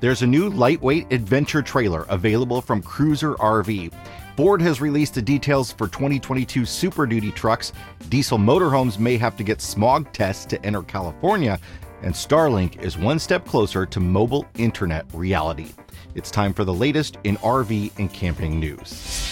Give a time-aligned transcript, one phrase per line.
[0.00, 3.92] There's a new lightweight adventure trailer available from Cruiser RV.
[4.34, 7.74] Ford has released the details for 2022 Super Duty trucks.
[8.08, 11.60] Diesel motorhomes may have to get smog tests to enter California,
[12.00, 15.68] and Starlink is one step closer to mobile internet reality.
[16.14, 19.30] It's time for the latest in RV and camping news.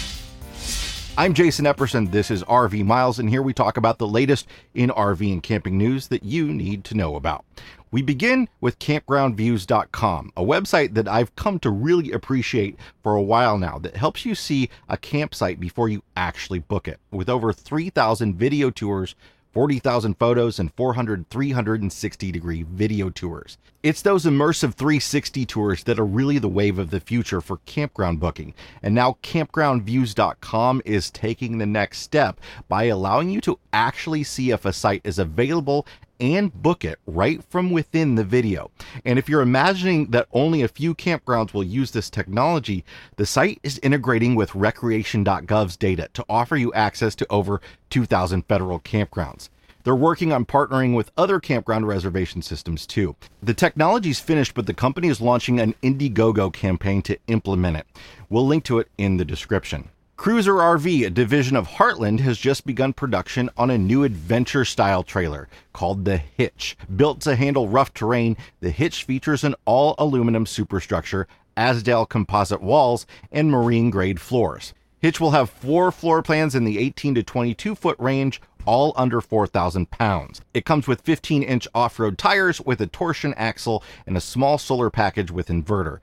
[1.17, 2.13] I'm Jason Epperson.
[2.13, 5.77] This is RV Miles, and here we talk about the latest in RV and camping
[5.77, 7.45] news that you need to know about.
[7.91, 13.57] We begin with campgroundviews.com, a website that I've come to really appreciate for a while
[13.57, 17.01] now that helps you see a campsite before you actually book it.
[17.11, 19.15] With over 3,000 video tours
[19.53, 23.59] 40,000 photos, and 400 360 degree video tours.
[23.83, 28.21] It's those immersive 360 tours that are really the wave of the future for campground
[28.21, 28.55] booking.
[28.83, 34.65] And now campgroundviews.com is taking the next step by allowing you to actually see if
[34.65, 35.87] a site is available
[36.21, 38.71] and book it right from within the video.
[39.05, 42.85] And if you're imagining that only a few campgrounds will use this technology,
[43.17, 47.61] the site is integrating with recreation.gov's data to offer you access to over
[47.91, 49.49] 2,000 federal campgrounds.
[49.85, 53.17] They're working on partnering with other campground reservation systems too.
[53.43, 57.87] The technology's finished, but the company is launching an Indiegogo campaign to implement it.
[58.29, 59.89] We'll link to it in the description.
[60.19, 65.05] Cruiser RV, a division of Heartland, has just begun production on a new adventure style
[65.05, 66.77] trailer called the Hitch.
[66.97, 73.07] Built to handle rough terrain, the Hitch features an all aluminum superstructure, Azdel composite walls,
[73.31, 74.75] and marine grade floors.
[74.99, 79.21] Hitch will have four floor plans in the 18 to 22 foot range, all under
[79.21, 80.41] 4,000 pounds.
[80.53, 84.59] It comes with 15 inch off road tires with a torsion axle and a small
[84.59, 86.01] solar package with inverter.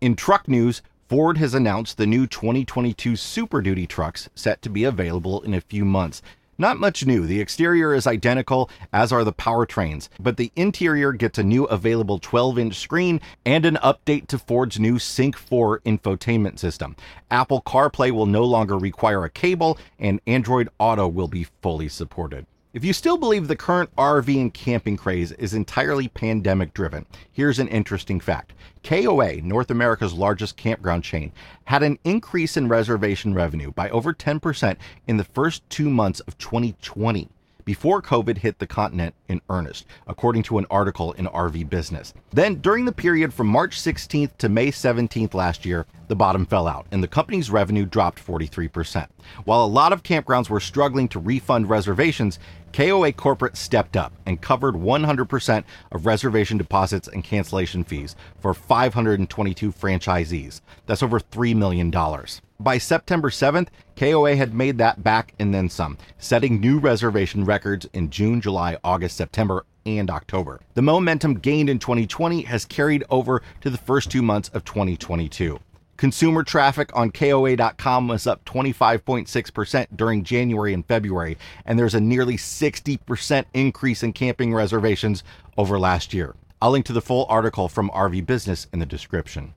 [0.00, 0.82] In truck news,
[1.12, 5.60] Ford has announced the new 2022 Super Duty trucks set to be available in a
[5.60, 6.22] few months.
[6.56, 7.26] Not much new.
[7.26, 12.18] The exterior is identical, as are the powertrains, but the interior gets a new available
[12.18, 16.96] 12 inch screen and an update to Ford's new Sync 4 infotainment system.
[17.30, 22.46] Apple CarPlay will no longer require a cable, and Android Auto will be fully supported.
[22.74, 27.58] If you still believe the current RV and camping craze is entirely pandemic driven, here's
[27.58, 28.54] an interesting fact.
[28.82, 31.32] KOA, North America's largest campground chain,
[31.64, 36.38] had an increase in reservation revenue by over 10% in the first two months of
[36.38, 37.28] 2020
[37.64, 42.12] before COVID hit the continent in earnest, according to an article in RV Business.
[42.32, 46.68] Then, during the period from March 16th to May 17th last year, the bottom fell
[46.68, 49.08] out and the company's revenue dropped 43%.
[49.44, 52.38] While a lot of campgrounds were struggling to refund reservations,
[52.72, 59.72] KOA Corporate stepped up and covered 100% of reservation deposits and cancellation fees for 522
[59.72, 60.60] franchisees.
[60.86, 61.90] That's over $3 million.
[62.62, 67.88] By September 7th, KOA had made that back and then some, setting new reservation records
[67.92, 70.60] in June, July, August, September, and October.
[70.74, 75.58] The momentum gained in 2020 has carried over to the first two months of 2022.
[75.96, 82.36] Consumer traffic on KOA.com was up 25.6% during January and February, and there's a nearly
[82.36, 85.24] 60% increase in camping reservations
[85.58, 86.36] over last year.
[86.60, 89.54] I'll link to the full article from RV Business in the description.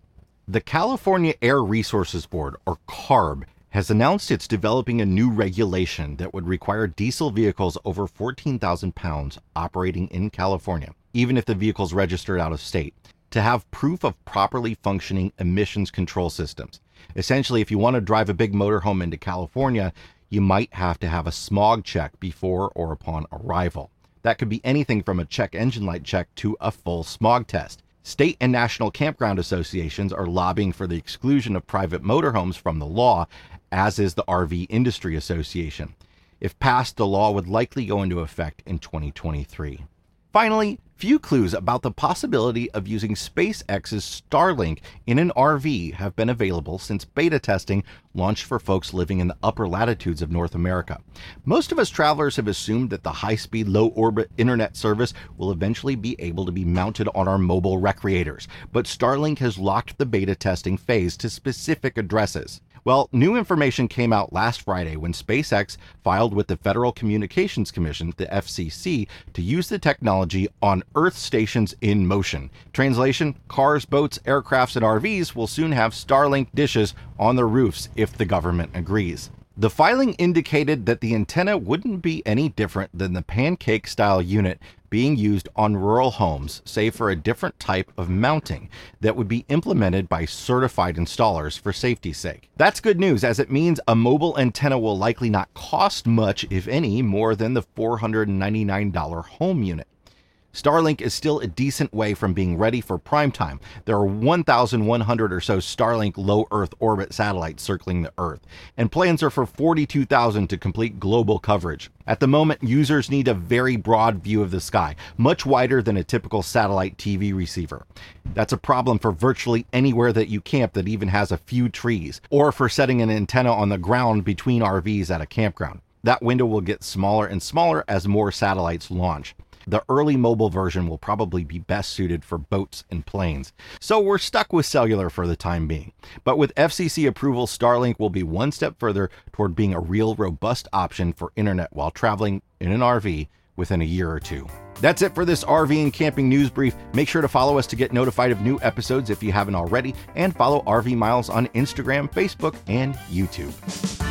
[0.47, 6.35] The California Air Resources Board, or CARB, has announced it's developing a new regulation that
[6.35, 12.39] would require diesel vehicles over 14,000 pounds operating in California, even if the vehicle's registered
[12.39, 12.93] out of state,
[13.31, 16.79] to have proof of properly functioning emissions control systems.
[17.15, 19.91] Essentially, if you want to drive a big motorhome into California,
[20.29, 23.89] you might have to have a smog check before or upon arrival.
[24.21, 27.81] That could be anything from a check engine light check to a full smog test.
[28.05, 32.85] State and national campground associations are lobbying for the exclusion of private motorhomes from the
[32.85, 33.25] law,
[33.71, 35.95] as is the RV Industry Association.
[36.39, 39.85] If passed, the law would likely go into effect in 2023.
[40.35, 46.27] Finally, few clues about the possibility of using SpaceX's Starlink in an RV have been
[46.27, 50.99] available since beta testing launched for folks living in the upper latitudes of North America.
[51.45, 55.51] Most of us travelers have assumed that the high speed, low orbit internet service will
[55.51, 60.05] eventually be able to be mounted on our mobile recreators, but Starlink has locked the
[60.05, 62.59] beta testing phase to specific addresses.
[62.85, 68.13] Well, new information came out last Friday when SpaceX filed with the Federal Communications Commission,
[68.17, 72.51] the FCC, to use the technology on Earth stations in motion.
[72.73, 78.15] Translation Cars, boats, aircrafts, and RVs will soon have Starlink dishes on their roofs if
[78.15, 79.31] the government agrees.
[79.57, 84.59] The filing indicated that the antenna wouldn't be any different than the pancake style unit
[84.89, 88.69] being used on rural homes, save for a different type of mounting
[88.99, 92.49] that would be implemented by certified installers for safety's sake.
[92.57, 96.67] That's good news, as it means a mobile antenna will likely not cost much, if
[96.67, 99.87] any, more than the $499 home unit.
[100.55, 103.59] Starlink is still a decent way from being ready for prime time.
[103.83, 108.39] There are 1,100 or so Starlink low Earth orbit satellites circling the Earth,
[108.77, 111.91] and plans are for 42,000 to complete global coverage.
[112.07, 115.97] At the moment, users need a very broad view of the sky, much wider than
[115.97, 117.85] a typical satellite TV receiver.
[118.33, 122.21] That's a problem for virtually anywhere that you camp that even has a few trees,
[122.29, 125.81] or for setting an antenna on the ground between RVs at a campground.
[126.05, 129.35] That window will get smaller and smaller as more satellites launch.
[129.67, 133.53] The early mobile version will probably be best suited for boats and planes.
[133.79, 135.93] So we're stuck with cellular for the time being.
[136.23, 140.67] But with FCC approval, Starlink will be one step further toward being a real robust
[140.71, 144.47] option for internet while traveling in an RV within a year or two.
[144.81, 146.75] That's it for this RV and camping news brief.
[146.93, 149.95] Make sure to follow us to get notified of new episodes if you haven't already,
[150.15, 154.04] and follow RV Miles on Instagram, Facebook, and YouTube.